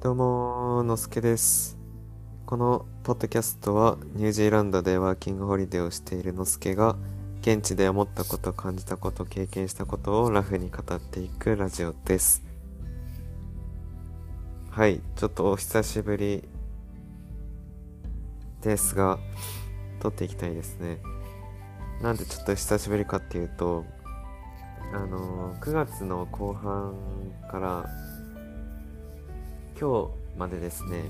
[0.00, 1.78] どうものすけです。
[2.44, 6.96] このポッドキャストはニュージーランドでワーキングホリデーをしているのすけが
[7.40, 12.42] 現地で思ったこと感じたこと経験したことをラフに語っていくラジオです。
[14.70, 16.46] はいちょっとお久しぶり
[18.60, 19.18] ですが
[20.00, 20.98] 撮っていきたいですね。
[22.02, 23.84] なんでちょっと久しぶりかっていうと
[24.92, 26.96] あの9月の後半
[27.48, 27.88] から
[29.80, 31.04] 今日までですね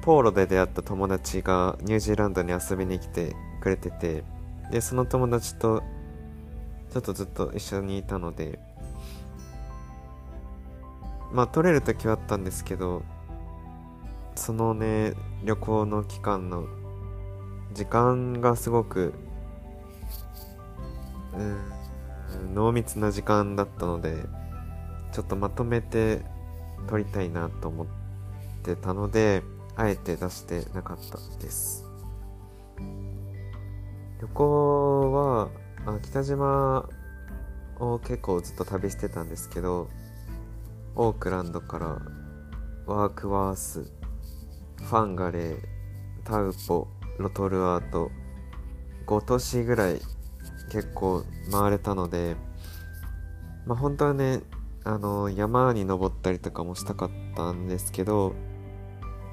[0.00, 4.24] ポーロで出会った友達がニュージーランドに遊びに来てくれてて
[4.70, 5.82] でその友達と
[6.90, 8.58] ちょっとずっと一緒にいたので
[11.32, 13.02] まあ取れる時はあったんですけど
[14.34, 15.12] そのね
[15.44, 16.66] 旅行の期間の
[17.74, 19.12] 時間がすごく
[21.38, 22.54] うん。
[22.54, 24.16] 濃密な時間だったので
[25.12, 26.20] ちょっとまとめて
[26.88, 27.86] 撮りたいなと思っ
[28.62, 29.42] てたので
[29.76, 31.84] あえて出してなかったです。
[34.20, 35.48] 旅行は
[35.86, 36.88] あ北島
[37.78, 39.88] を結構ずっと旅してたんですけど
[40.96, 41.86] オークランドから
[42.86, 43.92] ワークワース
[44.78, 45.58] ファンガレー
[46.24, 48.10] タウポロトルアート
[49.06, 50.00] 5都市ぐらい
[50.68, 52.36] 結構回れたので
[53.66, 54.40] まあ本当はね
[54.84, 58.34] あの山に登ったりとかもしたかったんですけど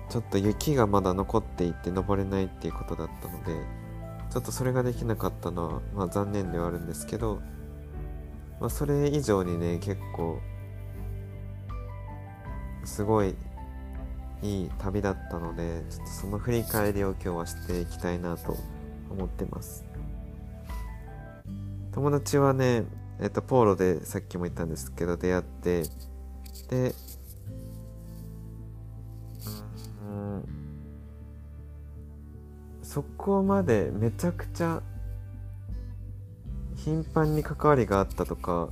[0.09, 3.53] ちょっと雪がまだ残っていて登れないっていうことだったので
[4.29, 7.41] ちょっとそれができなかったのは、まあ、残念ではあるんですけど、
[8.59, 10.39] まあ、それ以上にね結構
[12.83, 13.35] すごい
[14.41, 18.57] いい旅だったのでちょっとその振り返りを今日はしていきたいなと
[19.09, 19.85] 思ってます。
[21.95, 22.83] 友達はね
[23.21, 25.83] えっと、ポーロでさっきも言ったんですけど出会って
[26.69, 26.93] で
[30.05, 30.43] うん
[32.83, 34.81] そこまでめちゃくちゃ
[36.75, 38.69] 頻繁に関わりがあったとか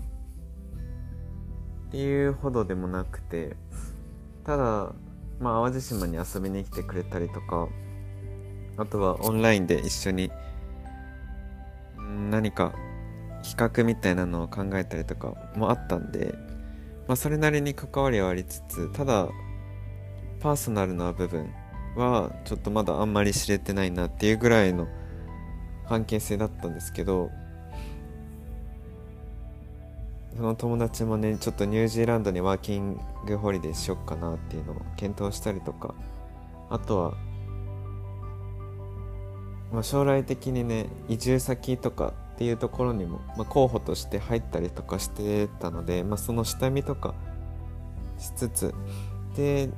[1.88, 3.56] っていうほどでもなくて
[4.46, 4.92] ただ
[5.40, 7.70] まあ淡路島に遊びに来てくれたりとか
[8.76, 10.30] あとはオンラインで一緒に
[12.30, 12.74] 何か
[13.44, 16.34] 企画みたいなのを考えたりとかもあったんで、
[17.08, 19.28] まあ、それなりに関わりはありつつただ
[20.40, 21.54] パーソナルな部分
[21.96, 24.88] はちょっとまだあんまり知れてないなっていうぐらいの
[25.88, 27.30] 関係性だったんですけど
[30.36, 35.94] その友達もねちょっとニュージーランドにワーキングホリデーしよっかなっていうのを検討したりとか
[36.70, 37.14] あとは、
[39.72, 47.16] まあ、将来的にね移住先とかっていうところにも、まあ、候補として入ったりとかしてたので、まあ、その下見とか
[48.18, 48.76] しつつ
[49.38, 49.70] で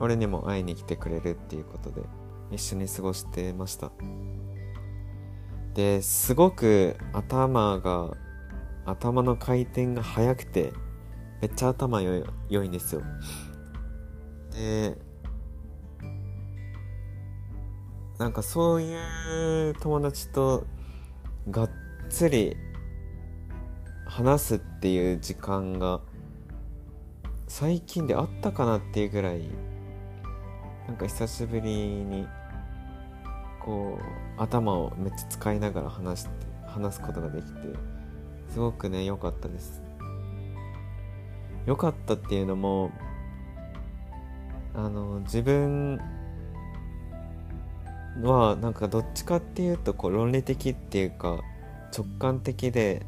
[0.00, 2.02] 俺にも会いに来てくれるっていうことで
[2.50, 3.92] 一緒に過ごしてました。
[5.74, 8.16] ですごく頭が
[8.84, 10.72] 頭の回転が速くて
[11.40, 13.02] めっちゃ頭良い良いんですよ。
[14.50, 14.98] で
[18.18, 20.66] なんかそういう友達と
[21.48, 21.70] がっ
[22.10, 22.56] つり
[24.04, 26.00] 話すっていう時間が
[27.48, 29.48] 最近であったかなっていうぐらい
[30.86, 32.26] なんか久しぶりに
[33.60, 33.98] こ
[34.38, 36.30] う頭をめっちゃ使いながら話して
[36.66, 37.60] 話すことができて
[38.48, 39.82] すごくね良かったです。
[41.66, 42.90] 良かったっていうのも
[44.74, 46.00] あの自分
[48.22, 51.40] はなんかどっちかっていうとこう論理的っていうか
[51.96, 53.02] 直感的で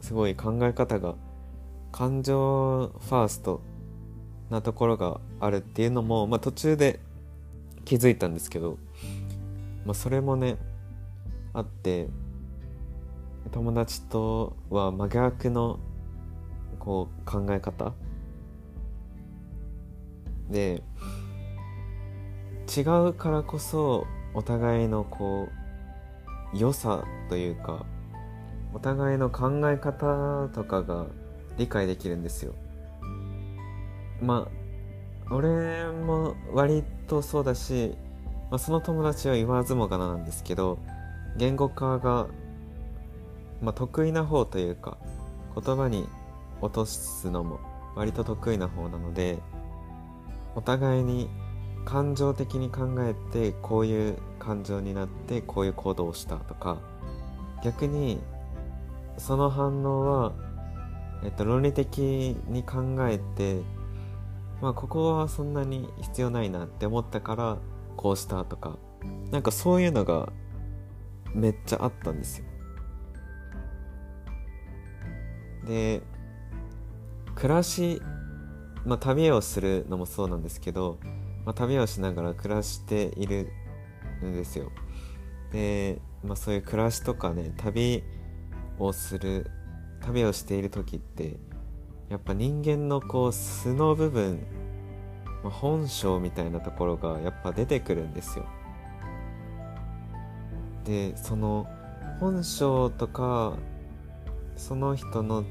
[0.00, 1.14] すごい考え方が
[1.92, 3.62] 感情ファースト
[4.50, 7.00] なところがあるっていうのも、まあ、途中で
[7.84, 8.78] 気づいたんですけど、
[9.84, 10.56] まあ、それもね
[11.52, 12.08] あって
[13.50, 15.78] 友達とは真逆の
[16.78, 17.92] こう考え方
[20.50, 20.82] で
[22.68, 25.48] 違うからこそお互いのこ
[26.54, 27.84] う良さというか
[28.74, 31.06] お互いの考え方とかが
[31.58, 32.54] 理解できるんですよ。
[34.20, 37.96] まあ俺も割とそうだし、
[38.50, 40.78] まあ、その友達は言わずもがななんですけど
[41.36, 42.28] 言語化が、
[43.62, 44.98] まあ、得意な方というか
[45.54, 46.06] 言葉に
[46.60, 47.60] 落とすのも
[47.96, 49.38] 割と得意な方なので
[50.54, 51.30] お互いに
[51.84, 56.78] 感情的に考えてこういう感情になってこういう行動をしたとか
[57.64, 58.20] 逆に
[59.18, 60.32] その反応は、
[61.24, 63.60] えっと、論理的に考えて
[64.60, 67.58] まあここはそんなに必要ないなって思ったから
[67.96, 68.78] こうしたとか
[69.30, 70.32] なんかそういうのが
[71.34, 72.46] めっちゃあったんですよ。
[75.66, 76.02] で
[77.34, 78.02] 暮らし、
[78.84, 80.98] まあ、旅をするのもそうなんですけど、
[81.44, 83.52] まあ、旅をしながら暮らしている
[84.24, 84.70] んですよ。
[85.52, 88.02] で、まあ、そういう暮らしとかね旅
[88.78, 89.50] をする
[90.00, 91.36] 旅をしている時って
[92.08, 94.40] やっぱ人間のこう素の部分、
[95.42, 98.46] まあ、本性みたいなところがやっぱ出てくるんですよ。
[100.84, 101.66] でその
[102.18, 103.56] 本性とか
[104.56, 105.44] その人の、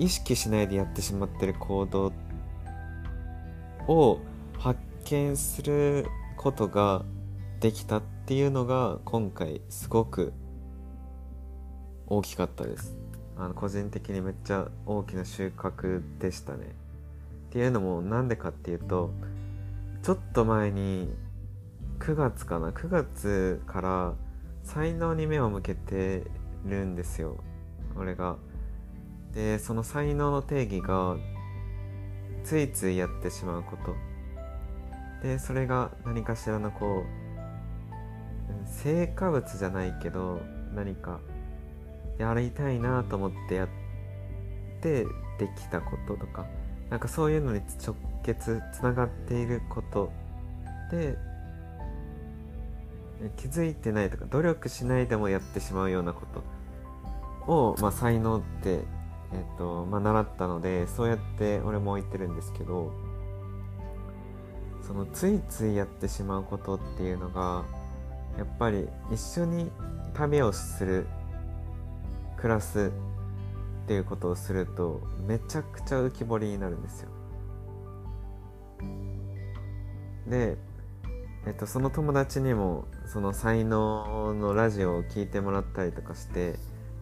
[0.00, 2.10] 意識しないでやってしまってる行動
[3.86, 4.18] を
[4.58, 6.06] 発見する
[6.38, 7.04] ことが
[7.60, 10.32] できたっていうのが今回すごく
[12.06, 12.96] 大きかったです。
[13.36, 16.64] あの個人的にめっちゃ大きな収穫でしたね。
[17.48, 19.10] っていうのもなんでかっていうと
[20.02, 21.12] ちょっと前に
[21.98, 24.14] 9月かな9月から
[24.62, 26.24] 才能に目を向けて
[26.64, 27.36] るんですよ。
[27.98, 28.38] 俺が。
[29.34, 31.16] でその才能の定義が
[32.44, 33.94] ついついやってしまうこと。
[35.22, 40.40] でそれが何かしらのこう成果物じゃないけど
[40.74, 41.20] 何か
[42.18, 43.68] やりたいなと思ってやっ
[44.80, 45.04] て
[45.38, 46.46] できたこととか。
[46.90, 47.94] なんかそういうのに直
[48.24, 50.12] 結つながっていること。
[50.90, 51.16] で
[53.36, 56.22] 気づいてないとか努力しないでもやってしまうようなこ
[57.46, 58.80] とを、まあ、才能って、
[59.32, 62.92] えっとまあ、習ったのでそうやって俺も言ってるんですけど
[64.82, 67.64] そのついついやってしまうことっていうのが
[68.36, 69.70] やっぱり一緒に
[70.14, 71.06] 旅をする
[72.36, 72.90] 暮らす
[73.84, 77.08] っていうことをするとめちゃくちゃ浮き彫りになるんですよ。
[80.26, 80.56] で、
[81.46, 86.54] えっと、その友達にもその才能のラジオを聞いてもらったりとかして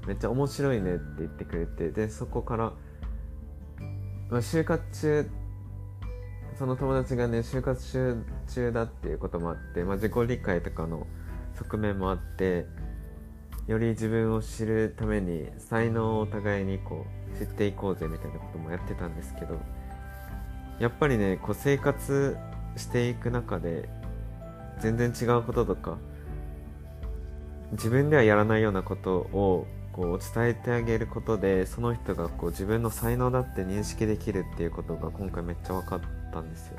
[0.09, 2.73] めっちゃ面白いねって言ってくれてでそこから、
[4.31, 5.31] まあ、就活中
[6.59, 11.07] その友達がね就活中中だっていうこともあって、まあ、自己理解とかの
[11.59, 12.65] 側面もあって
[13.67, 17.05] より自分を知るために才能をお互いにこ
[17.35, 19.61] う知っていこうぜみたいなこともやってたんですけど
[20.81, 22.39] やっぱりねこう生活
[22.77, 23.91] していく中で
[24.81, 25.99] 全然違うこととか
[27.73, 29.67] 自分ではやらないようなことを
[29.99, 36.01] こう伝えてあげることでその人がこう自分の才能だって認識できるっていうことが今回めっちゃ分かっ
[36.33, 36.79] たんですよ。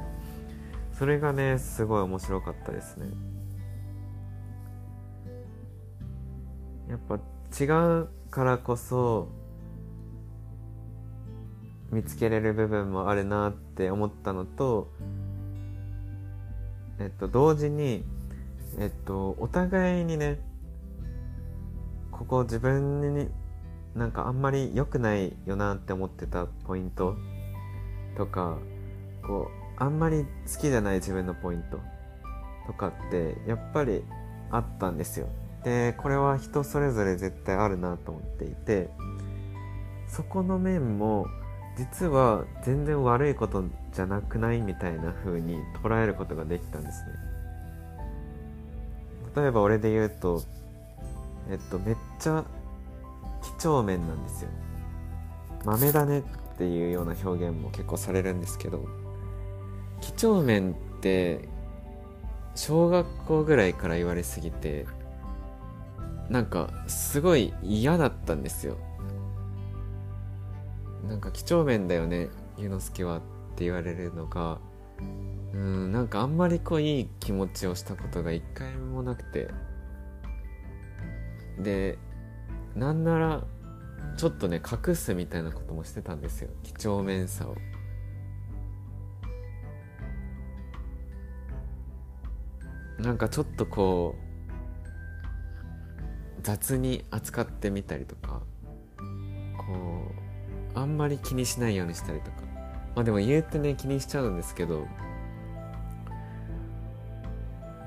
[0.98, 3.08] それがねすごい面白かったですね。
[6.90, 7.20] やっぱ
[7.62, 7.66] 違
[8.04, 9.28] うからこそ
[11.92, 14.94] 見つけれる部分もあるなって思ったのと
[17.00, 18.04] えっと、同時に、
[18.78, 20.40] えっと、お互いにね、
[22.20, 23.30] ここ自分に
[23.96, 27.16] なんかあんまり良くないよなって思ってたポイント
[28.18, 28.58] とか、
[29.26, 29.50] こ
[29.80, 31.80] う、あんまり好きじゃない自分のポイント
[32.68, 34.04] とかってやっぱり
[34.52, 35.28] あったんですよ。
[35.64, 38.90] で、これは人それぞれ絶対あるなと思っていて、
[40.10, 41.26] そこの面も
[41.78, 43.64] 実は全然悪いこと
[43.94, 47.14] じゃなくないみたいな風に捉えることができたんですね
[49.36, 50.44] 例えば俺で言うと
[51.50, 52.46] えっとめっちゃ
[53.42, 54.50] 几帳面なんですよ。
[55.66, 58.86] 豆だねっていうような表現も結構されるんですけど
[60.00, 61.50] 几帳面って
[62.56, 64.86] 小学校ぐらいから言われすぎて
[66.30, 68.78] なんかすごい嫌だったんですよ。
[71.08, 73.22] なんか几帳面だよねゆ之介はっ
[73.56, 74.60] て言われるのが
[75.54, 79.50] うんなんかあんまりこういい気持ちをしたことが一回もなくて。
[81.60, 81.98] で
[82.76, 83.44] なんなら
[84.18, 87.56] ちょっとね隠すみたいなこともしてたんですよ几帳面さを。
[93.00, 94.30] なんかちょっとこう
[96.42, 98.42] 雑に扱ってみたりとか
[99.58, 100.12] こ
[100.76, 102.42] うあんまり気にしないようにしたりとか
[102.96, 104.86] まあでも言うてね気にしちゃうんですけど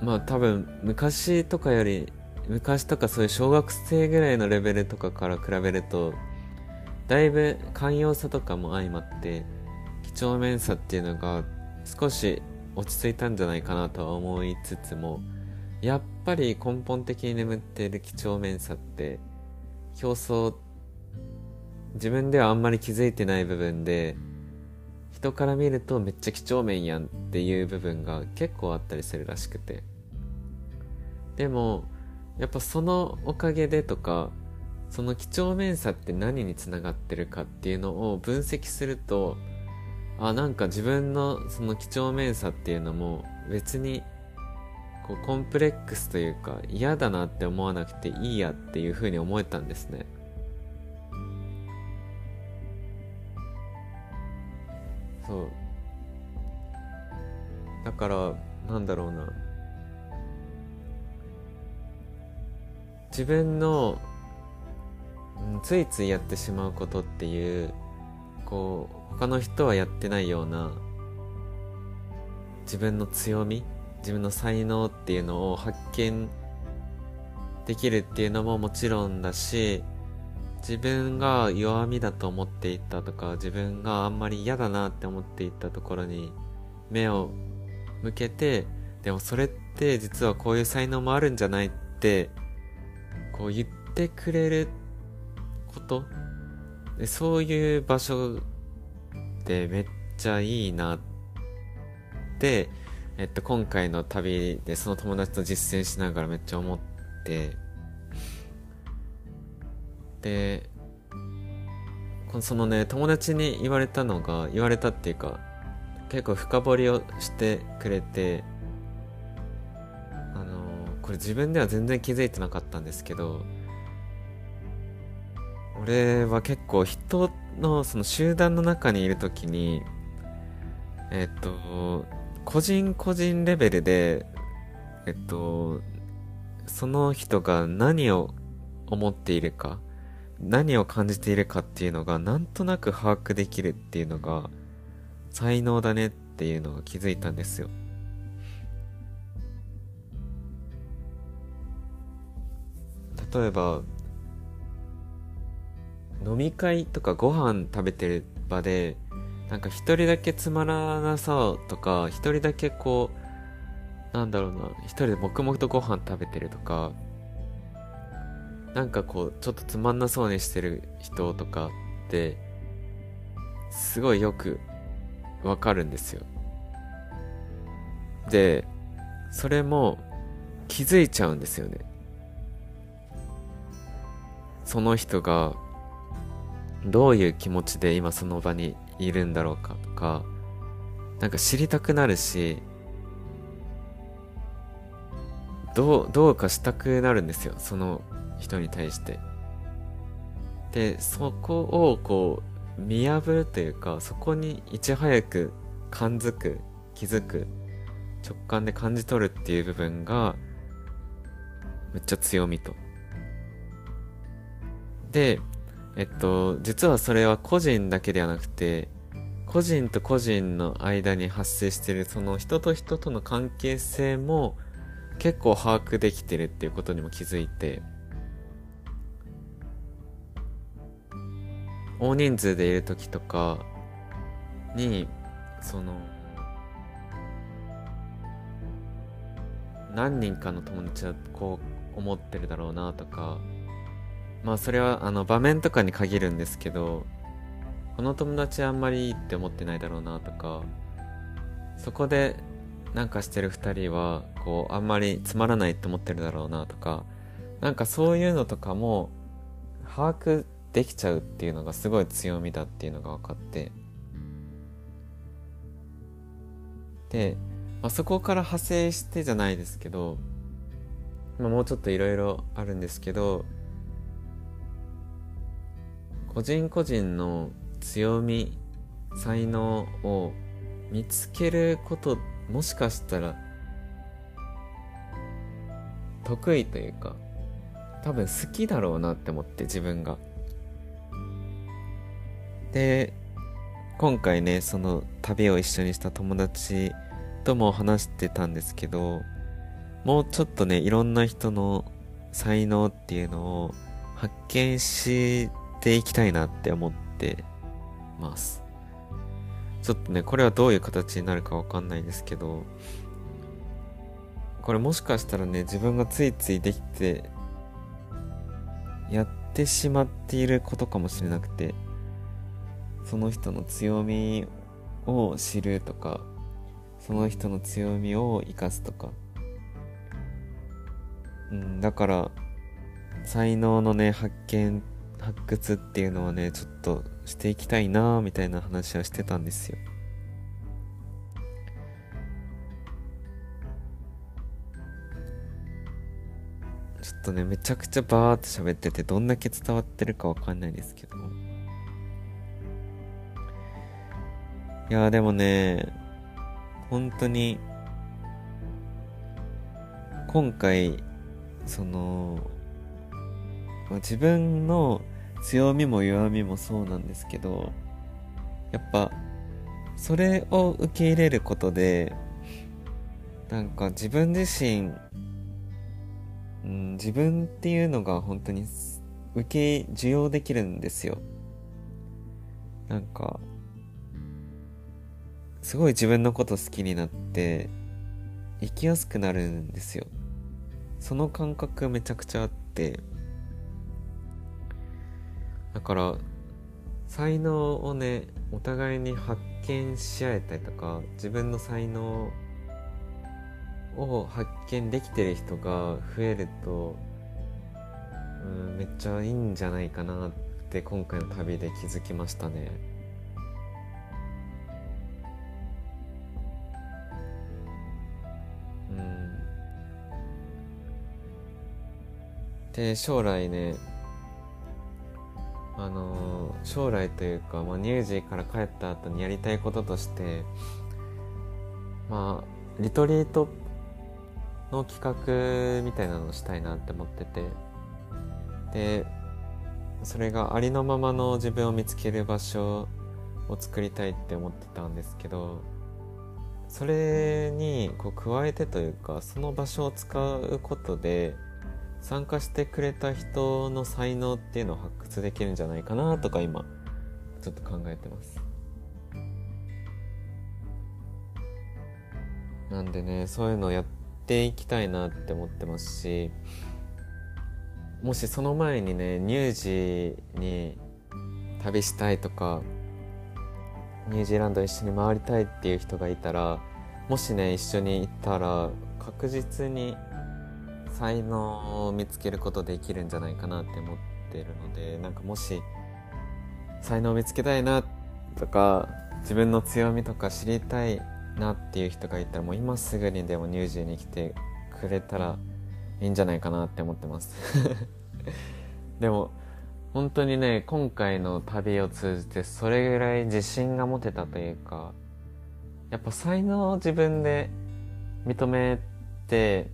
[0.00, 2.10] まあ多分昔とかより
[2.48, 6.12] 昔とかそういう小学生ぐらいのレベルとかから比べると
[7.08, 9.44] だいぶ寛容さとかも相まって
[10.02, 11.44] 几帳面さっていうのが
[11.84, 12.42] 少し
[12.74, 15.20] 落ち着いたんじゃないかなとは思いつつも
[15.80, 19.18] やっぱり根本的に眠っている几帳面さって
[20.02, 20.58] 表層
[21.94, 24.16] 自分ではあんまり気づいてない部分で
[25.12, 29.82] 人から見るとめっちゃ几帳面やんっていう部分が結構あったりするらしくて。
[31.36, 31.84] でも
[32.38, 34.30] やっぱそのおかげでとか
[34.90, 39.36] その几帳面さって何につながってるかっていうのを分析すると
[40.18, 44.02] あなんか自分のその几帳面さっていうのも別に
[45.06, 50.06] こうコンプレックスというか嫌だなって思わなくていいやっていうふうに思えたんですね。
[55.26, 55.48] そう。
[57.84, 58.34] だから
[58.68, 59.28] なんだろうな。
[63.12, 64.00] 自分の、
[65.58, 67.72] ん、ついついやってしまうことっていう
[68.46, 70.72] こう他の人はやってないような
[72.62, 73.62] 自分の強み
[73.98, 76.28] 自分の才能っていうのを発見
[77.66, 79.84] できるっていうのももちろんだし
[80.58, 86.32] 自分が弱みだと思っていたとか自分があんまり嫌だなって思っていたところに
[86.90, 87.30] 目を
[88.02, 88.66] 向けて
[89.02, 92.30] でもそれって実はこういう才能もあるんじゃないって
[93.32, 94.68] こう言ってくれる
[95.66, 96.04] こと。
[96.98, 98.38] でそういう場所っ
[99.44, 99.86] てめっ
[100.18, 100.98] ちゃいいなっ
[102.38, 102.68] て
[103.18, 106.78] えっと、今回の旅でその友達と実践しながらめっちゃ思っ
[107.24, 107.56] て、
[110.22, 110.68] で、
[112.40, 115.38] そのね、友達に言われたのが、言われたっていうか、
[116.08, 118.44] 結構深掘りをしてくれて、
[121.12, 123.44] これ自分では全然気づいてなかったんですけど、
[125.82, 129.82] 俺は結構人のその集団の中にいる時に、
[131.10, 132.06] えっと、
[132.46, 134.24] 個人個人レベルで、
[135.06, 135.82] えっと、
[136.64, 138.30] その人が何を
[138.86, 139.80] 思っているか、
[140.40, 144.48] 何を感じているかっていうのがなんとなく把握できるっていうのが
[145.28, 147.68] 才能だねっていうのが気づいたんですよ。
[153.34, 153.82] 例えば
[156.24, 158.96] 飲み会とかご飯食べてる場で
[159.52, 163.10] なんか一人だけつまらなさとか、一人だけこ
[164.14, 166.92] う、なんだろうな、一人で黙々とご飯食べてるとか、
[168.74, 172.38] なんかこう、ちょっとつまんなそうにしてる人とかって、
[173.70, 174.58] すごいよく
[175.44, 176.22] わかるんですよ。
[178.30, 178.66] で、
[179.30, 179.98] それも
[180.66, 181.76] 気づいちゃうんですよね。
[184.72, 185.52] その人が
[186.86, 190.22] どういう気持ちで今その場にいるんだろうかとか、
[191.20, 192.56] なんか知りたくなるし、
[195.74, 198.00] どう、どうかしたくなるんですよ、その
[198.38, 199.20] 人に対して。
[200.72, 202.42] で、そこをこ
[202.78, 205.52] う、見破るというか、そこにいち早く
[205.90, 206.60] 感づく、
[206.94, 207.46] 気づく、
[208.26, 210.34] 直感で感じ取るっていう部分が、
[211.92, 212.74] めっちゃ強みと。
[215.12, 215.40] で、
[215.96, 218.88] えっと、実はそれは個人だけではなくて、
[219.46, 224.56] 個人と個人の間に発生しているその人と人との関係性も
[225.18, 227.82] 結構把握できてるっていうことにも気づいて、
[232.00, 233.58] 大人数でいる時とか
[234.74, 235.06] に、
[235.60, 235.92] その、
[239.94, 241.60] 何人かの友達はこ
[241.94, 243.38] う思ってるだろうなとか、
[244.44, 247.06] まあそれはあの場面とかに限るんですけど
[247.96, 250.62] この友達あんまりいいって思ってないだろうなとか
[251.76, 252.36] そこで
[252.94, 257.04] なんかしてる2人はこうあんまりつまらないって思ってるだろうなとか
[257.60, 259.10] なんかそういうのとかも
[259.94, 263.70] 把握できちゃうっていうのがすごい強みだっていうのが分かって。
[267.10, 267.36] で、
[267.82, 270.16] まあ、そこから派生してじゃないですけど、
[271.38, 273.44] まあ、もうちょっといろいろあるんですけど
[276.34, 278.56] 個人個人の強み
[279.16, 280.32] 才能を
[280.90, 282.16] 見つけること
[282.50, 283.36] もしかしたら
[286.24, 287.16] 得意というか
[288.02, 290.16] 多分好きだろうなって思って自分が。
[292.72, 293.12] で
[293.98, 296.92] 今回ねその旅を一緒にした友達
[297.44, 299.20] とも話してたんですけど
[300.04, 301.84] もうちょっとねいろんな人の
[302.32, 303.74] 才能っていうのを
[304.16, 305.50] 発見し
[305.82, 307.44] ていきたいなって思って
[308.20, 308.62] ます。
[309.82, 312.64] ちょっとね、これはどういう形になるかわかんないですけど、
[314.62, 317.24] これもしかしたらね自分がついついできて
[319.10, 321.74] やってしまっていることかもしれなくて
[323.04, 324.46] その人の強み
[325.06, 326.20] を知るとか
[327.00, 329.10] その人の強みを生かすとか
[331.50, 332.30] うんだから
[333.24, 334.82] 才能のね発見っ
[335.22, 339.78] 発掘っていうのはねちょっとしていきたいなみたいな話はしてたんですよ。
[347.00, 351.16] ちょっとねめちゃくちゃバーって喋っててどんだけ伝わってるかわかんないですけど。
[354.90, 355.86] いやでもね
[356.90, 357.58] 本当に
[360.26, 361.02] 今回
[361.64, 362.38] その
[363.96, 365.00] 自分の
[365.42, 367.72] 強みも弱みもそうなんですけど
[368.70, 369.10] やっぱ
[369.96, 372.14] それを受け入れることで
[373.50, 374.92] なんか自分自身、
[376.64, 378.66] うん、自分っていうのが本当に
[379.34, 381.18] 受け受容できるんですよ。
[382.88, 383.40] なんか
[385.60, 387.68] すごい自分のこと好きになって
[388.60, 390.06] 生きやすくなるんですよ。
[390.98, 393.00] その感覚めちゃくちゃあって。
[395.74, 396.14] だから
[397.08, 402.30] 才能をねお互いに発見し合えたりとか自分の才能
[403.96, 406.96] を発見できてる人が増えると
[408.44, 410.30] うんめっちゃいいんじゃないかなっ
[410.70, 412.92] て今回の旅で気づきましたね。
[422.72, 423.74] で将来ね
[425.84, 430.42] あの、将来というか、まあ、乳児から帰った後にやりたいこととして
[432.08, 433.48] まあリトリート
[434.70, 437.44] の企画みたいなのをしたいなって思ってて。
[438.72, 439.04] で
[440.02, 442.88] それがありのままの自分を見つける場所
[443.48, 445.62] を作りたいって思ってたんですけど
[446.68, 451.36] それにこう加えてというかその場所を使うことで
[452.02, 456.64] 参加してくれた人の才能っていうのを発掘できるんじゃないかなとか今
[457.40, 458.42] ちょっと考えてます。
[462.70, 463.84] なんでねそういうのをやっ
[464.26, 466.30] ていきたいなって思ってますし
[468.02, 470.78] もしその前にね乳児に
[471.62, 472.62] 旅したいとか
[474.08, 476.60] ニュージーランド一緒に回りたいっていう人がいたら
[477.08, 479.94] もしね一緒に行ったら確実に
[480.92, 483.96] 才能を見つけることできるんじゃないかなって思っ
[484.30, 485.62] てるのでなんかもし
[486.80, 487.84] 才能を見つけたいな
[488.38, 488.88] とか
[489.20, 491.00] 自分の強みとか知りたい
[491.38, 494.34] なっていう人がいたらもう今すぐにでも乳児に来て
[494.80, 495.38] くれたら
[496.00, 497.34] いいんじゃないかなって思ってます。
[499.00, 499.30] でも
[499.92, 504.92] 本当にね今回の旅を通じてそれぐらい自信が持てたというか
[505.90, 507.50] やっぱ才能を自分で
[508.26, 508.78] 認め
[509.26, 509.70] て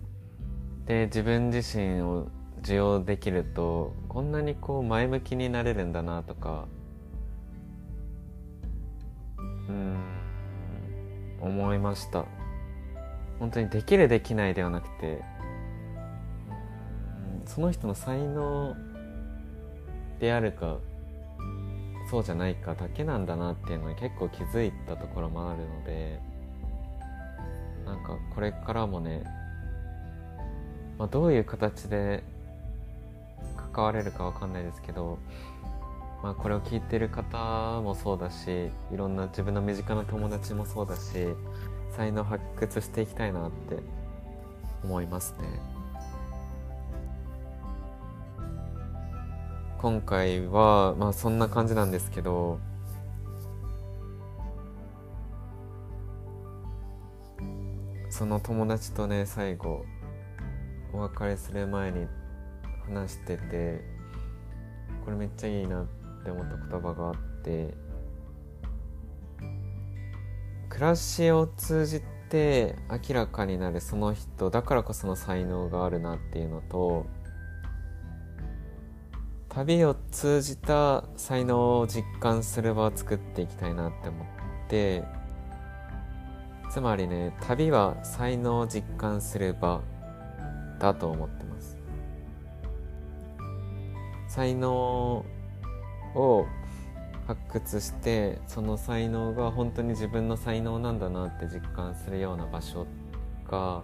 [0.89, 2.29] で自分自身を
[2.61, 6.67] 受容できるとこんなにこう前向きになれるんだなとか
[9.37, 9.97] うん
[11.41, 12.25] 思いました。
[13.37, 15.21] 本当にできるできないではなくて
[17.45, 18.75] その人の才能
[20.19, 20.79] であるか
[22.09, 26.19] そうじゃないかだけなんだなっていうのに結構気づいたところもあるので
[27.85, 29.23] なんかこれからもね
[30.99, 32.23] まあ、どういう形で
[33.73, 35.17] 関われるかわかんないですけど、
[36.21, 41.01] まあ、これを聞いてる方もそうだしいろんな自分の身近な友達もそうだし
[41.95, 43.77] 才能発掘していきたいなって
[44.83, 45.47] 思いますね。
[49.77, 52.59] 今回はまあそんな感じなんですけど
[58.09, 59.85] その友達とね最後
[60.93, 62.07] お別れする前に
[62.87, 63.83] 話してて
[65.05, 65.85] これめっちゃいいなっ
[66.23, 67.73] て思った言葉があって
[70.69, 77.05] 暮らしを通じて明らかになるその人だからこその才能があるなっていうのと
[79.49, 84.27] 旅を通じた才能を実感する場を作っていきたいなって思っ
[84.69, 85.03] て
[86.71, 89.81] つまりね旅は才能を実感する場
[90.79, 91.77] だと思ってます。
[94.27, 95.25] 才能
[96.15, 96.45] を
[97.27, 102.87] 発掘してその才能が本当に自分の才能なんだなって実感するような場所
[103.49, 103.83] が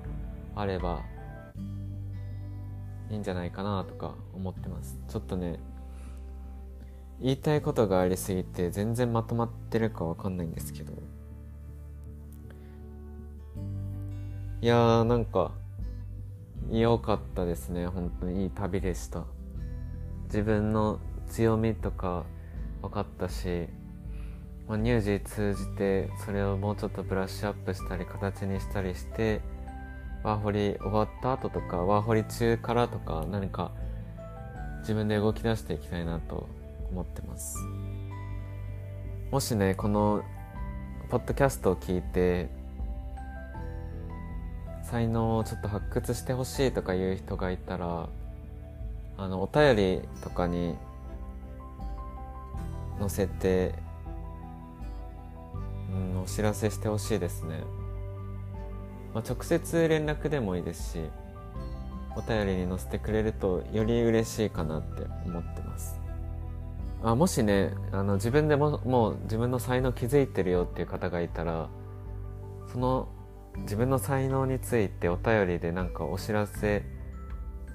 [0.56, 1.02] あれば
[3.10, 5.00] いいんじゃないかなとか思ってます。
[5.08, 5.60] ちょっとね
[7.22, 10.94] 言いたいことがありすぎて全然まとまってるかわかんないんですけど。
[14.62, 15.52] いやーなんか
[16.72, 17.88] 良かったですね。
[17.88, 19.24] 本当にいい旅でした。
[20.26, 22.26] 自分の強みとか
[22.82, 23.68] 分かったし、
[24.68, 29.42] ま、乳児通じてそれをもうちょっとブラッシュアップしたり形にしたりして
[30.24, 33.72] ワーホリ終わった後とかワーホリ中からとか何か
[34.80, 36.48] 自分で動き出していきたいなと
[36.92, 37.58] 思ってます。
[39.32, 40.24] もしねこの
[41.10, 42.50] ポッドキャストを聞いて
[44.86, 48.08] 才能をちょっと発掘してほしいとかいう人がいたら
[49.18, 50.76] あのお便りとかに
[53.00, 53.74] 載せて、
[55.92, 57.64] うん、お知らせしてほしいですね、
[59.14, 61.00] まあ、直接連絡でもいいですし
[62.16, 66.00] お便りに載せてくれるとより嬉しいかなって思ってます。
[67.04, 71.68] あもしねあの自分でももう自分の才能気づいてるよっていう方がいたら
[72.72, 73.10] その
[73.60, 76.84] 自分の才能についてお便りでなんかお知らせ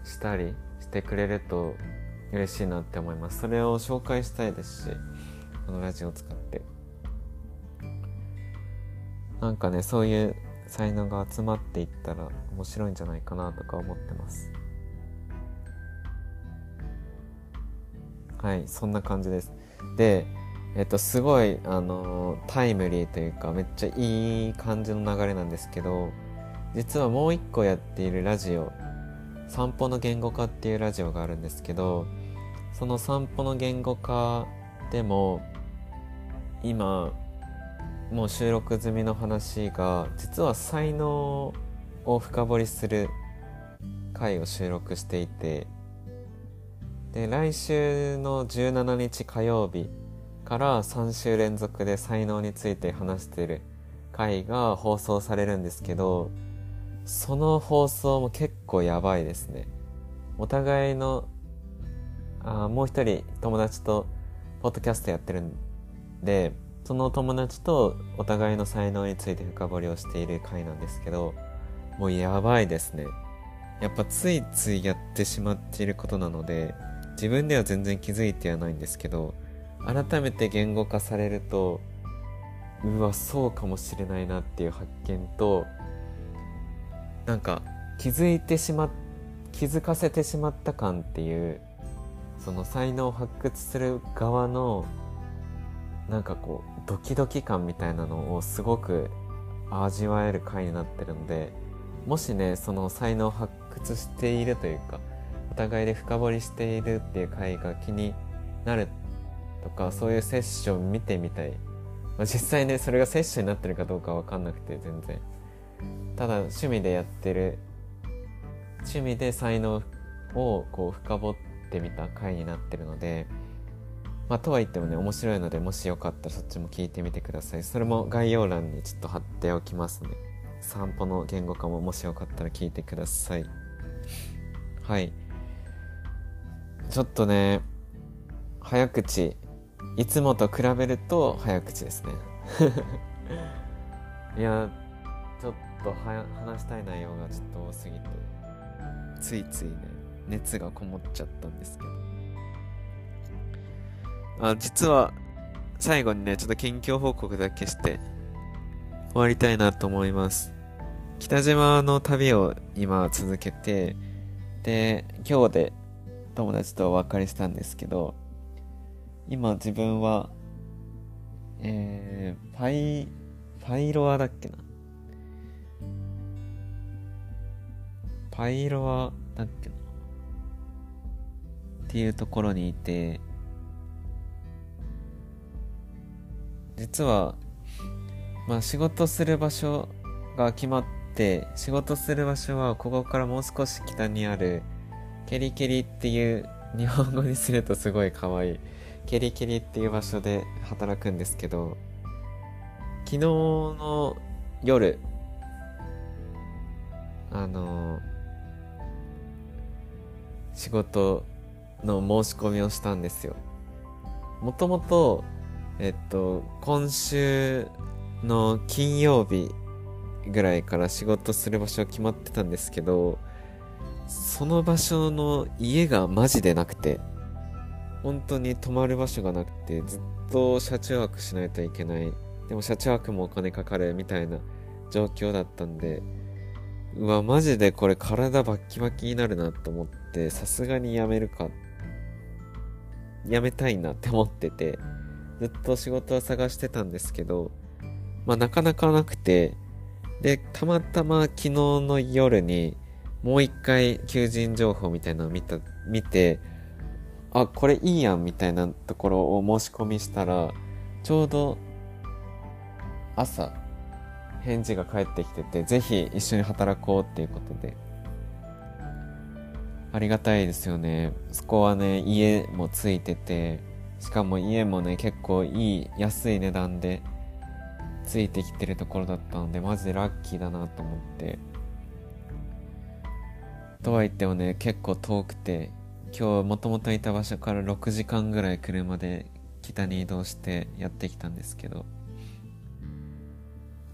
[0.05, 1.75] したりしてくれると
[2.33, 3.41] 嬉しいなって思います。
[3.41, 4.97] それを紹介したいですし
[5.67, 6.63] このラジオを使って。
[9.41, 14.53] なんかねそういう才能が集まっていったら面白いんじゃないかなとか思ってます。
[18.39, 19.53] はいそんな感じです。
[19.97, 20.27] で
[20.77, 26.11] えっとすごいあのタイムリーというかめっちゃいい感じの流れなんですけど
[26.75, 28.73] 実はもう一個やっているラジオ
[29.49, 32.07] 散歩の言語化っていうラジオがあるんですけど
[32.73, 34.47] その散歩の言語化
[34.93, 35.43] でも
[36.63, 37.13] 今
[38.13, 41.53] もう収録済みの話が実は才能
[42.05, 43.09] を深掘りする
[44.13, 45.67] 回を収録していて
[47.13, 49.91] で来週の17日火曜日
[50.51, 53.61] から3週連続で才能について話してる
[54.11, 56.33] 回が放送されるんですけど
[57.05, 59.69] その放送も結構やばいですね。
[60.39, 61.29] お互いの
[62.43, 64.07] あもう一人友達と
[64.61, 65.53] ポッドキャストやってるん
[66.25, 71.33] でその友達とお互いの才能について深掘りをしている回なんですけど
[71.97, 73.07] もうやばいですね。
[73.81, 76.75] やっぱついついやってしまっていることなので
[77.13, 79.33] 自分では全然気づいてはないんですけど
[79.87, 81.81] 改めて言語化されると
[82.85, 85.67] うわそうかもしれないなっていう発見と
[87.27, 87.63] なんか
[87.99, 88.91] 気づいてしま
[89.53, 91.61] 気づかせてしまった感っていう
[92.39, 94.87] その才能を発掘する側の
[96.09, 99.11] なんかこうドキドキ感みたいなのをすごく
[99.71, 101.53] 味わえる回になってるので
[102.07, 104.99] もしねその才能を発掘しているというか
[105.51, 108.15] お互いで深掘りしているっていう回が気に
[108.65, 108.89] なる
[109.63, 111.57] とかそういうセッション見てみたい、ま
[112.21, 115.21] あ、実際ねそれがセッションになってるかどうかわかんなくて全然。
[116.17, 117.59] ただ趣味でやってる
[118.81, 119.83] 趣味で才能
[120.35, 121.35] をこう深掘っ
[121.71, 123.27] てみた回になってるので
[124.29, 127.63] まあとは言ってもね面白いのでもしよかったらそっちも聞いてみてください。
[127.63, 130.11] それも概要欄にちょっと貼っておきますね。
[130.61, 133.45] 散歩の言語化ももしよかったら聞いてください。
[134.83, 135.13] はい。
[136.91, 137.63] ちょっとね
[138.61, 139.37] 早口。
[139.97, 142.13] いつもと比べると早口ですね。
[144.39, 144.69] いや
[145.41, 148.09] ちょっとは話したい内容がちょっと多すぎて。
[149.21, 149.77] ついついね
[150.29, 151.91] 熱がこもっちゃったんですけど。
[154.49, 155.13] あ実は
[155.79, 158.01] 最後にねちょっと近況報告だけして
[159.13, 160.55] 終わりたいなと思います。
[161.19, 163.97] 北島の旅を今続けて
[164.63, 165.73] で今日で
[166.35, 168.15] 友達とお別れしたんですけど
[169.31, 170.29] 今自分は
[171.63, 173.07] えー、パイ
[173.65, 174.57] パイロアだっけな？
[178.31, 179.75] パイロアだっけな？
[179.75, 179.79] っ
[181.89, 183.21] ていうところにいて
[186.77, 187.35] 実は
[188.49, 189.89] まあ仕事する場所
[190.37, 194.63] が決まって仕事する場所はここからもう少し北にある
[195.27, 198.61] ケリケリっていう日本語にするとすごい可愛い
[199.07, 201.77] ケリケリっていう場所で働くんですけど
[203.05, 204.17] 昨日の
[204.63, 204.99] 夜
[207.31, 207.99] あの
[210.55, 211.25] 仕事
[211.83, 213.35] の申し込みをしたんですよ。
[214.43, 215.25] もともと
[215.79, 217.67] えっと今週
[218.23, 219.51] の金曜日
[220.31, 223.19] ぐらいから仕事する場所決まってたんですけど
[224.07, 227.01] その場所の家がマジでなくて
[228.03, 232.13] 本当に泊まる場所がなくてずっと車中泊しないといけない。
[232.49, 234.39] でも車中泊もお金かかるみたいな
[234.91, 236.03] 状況だったんで
[236.97, 241.49] うわマジでこれ体バッキバキになるなと思ってさすがにやめるか。
[243.29, 244.79] やめたいなって思ってて
[245.41, 247.51] ずっと仕事を探してたんですけど
[248.27, 249.55] まあなかなかなくて
[250.23, 252.77] でたまたま昨日の夜に
[253.23, 256.41] もう一回求人情報みたいなのを見た見て
[257.33, 260.51] あこれいいやんみたいなところを申し込みしたら
[261.03, 261.59] ちょうど
[263.17, 263.53] 朝
[264.43, 267.77] 返事が返ってきててぜひ一緒に働こうっていうことで。
[269.93, 271.13] ありがたいですよね。
[271.33, 273.61] そこはね家もついてて
[273.99, 277.03] しかも家もね結構いい安い値段で
[278.07, 281.39] ついてきてるところだったのでマジでラッキーだなと思って。
[283.83, 285.71] とは言ってもね結構遠くて
[286.13, 289.27] 今日もともといた場所から6時間ぐらい車で
[289.63, 291.87] 北に移動してやってきたんですけど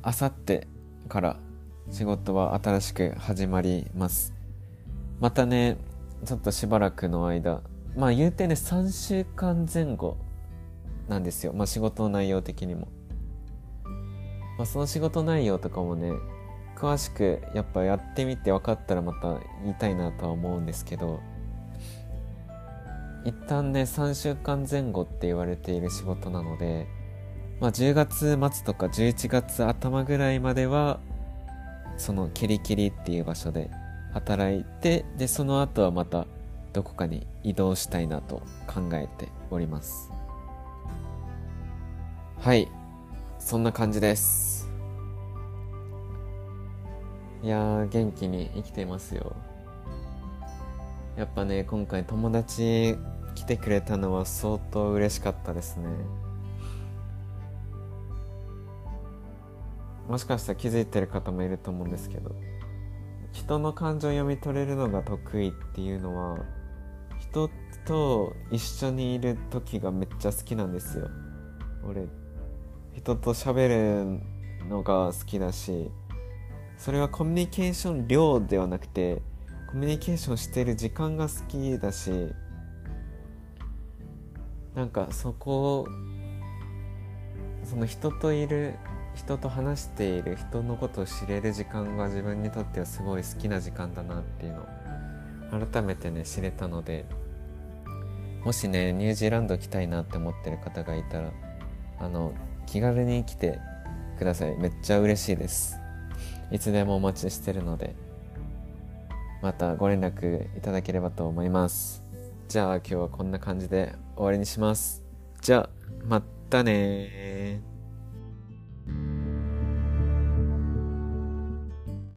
[0.03, 0.67] あさって
[1.09, 1.37] から
[1.91, 4.35] 仕事は新しく始まります。
[5.21, 5.77] またね
[6.25, 7.63] ちょっとしばらくの間
[7.97, 10.17] まあ言うてね3週間前後
[11.09, 11.53] なんですよ。
[11.53, 12.89] まあ仕事の内容的にも。
[14.59, 16.13] まあその仕事内容とかもね
[16.77, 21.21] 詳しくやっぱやってみて分かったらまた言いたいなとは思うんですけど
[23.27, 26.87] 一旦ね3週間前後って言われている仕事なので、
[27.61, 31.01] まあ、10月末とか11月頭ぐらいまでは
[31.99, 33.69] そのキリキリっていう場所で
[34.13, 36.29] 働いてでその後はまた
[36.73, 40.09] どこかに移動したいなと考えております。
[42.39, 42.69] はい。
[43.41, 44.71] そんな感じです。
[47.43, 49.35] いや元気に生きていますよ。
[51.17, 52.97] やっぱね今回友達
[53.47, 55.87] てくれたのは相当嬉しかったですね。
[60.09, 62.31] もしかしたら気づいてる方もいると思うんですけど
[63.33, 66.39] 人の感情を読み取れるのが得意っていうのは
[67.19, 67.51] 人
[67.85, 71.09] と一緒にいる時がめっちゃ好きなんですよ。
[71.89, 72.07] 俺
[72.95, 74.21] 人と喋る
[74.69, 75.91] のが好きだし
[76.79, 79.23] それはコミュニケーション量ではなくて
[79.69, 82.33] コミュニケーションしてる時間が好きだし
[84.77, 85.89] なんかそこを
[87.65, 88.75] その人といる
[89.15, 97.07] 人と話している人のことを知れる時間が自分にとってはすごい好きな時間だなっていうのを改めてね知れたので
[98.45, 101.33] もしねニュージーランド来たいなって思ってる方がいたら
[101.99, 102.33] あの
[102.67, 103.59] 気軽に来て
[104.19, 104.57] ください。
[104.57, 105.79] めっちゃ嬉しいです。
[106.51, 107.95] いつでもお待ちしてるので
[109.43, 112.06] またご連絡いただければと思います。
[112.49, 115.03] じゃあ今日はこんな感じで終わりにします。
[115.41, 115.71] じゃあ、
[116.05, 117.61] またね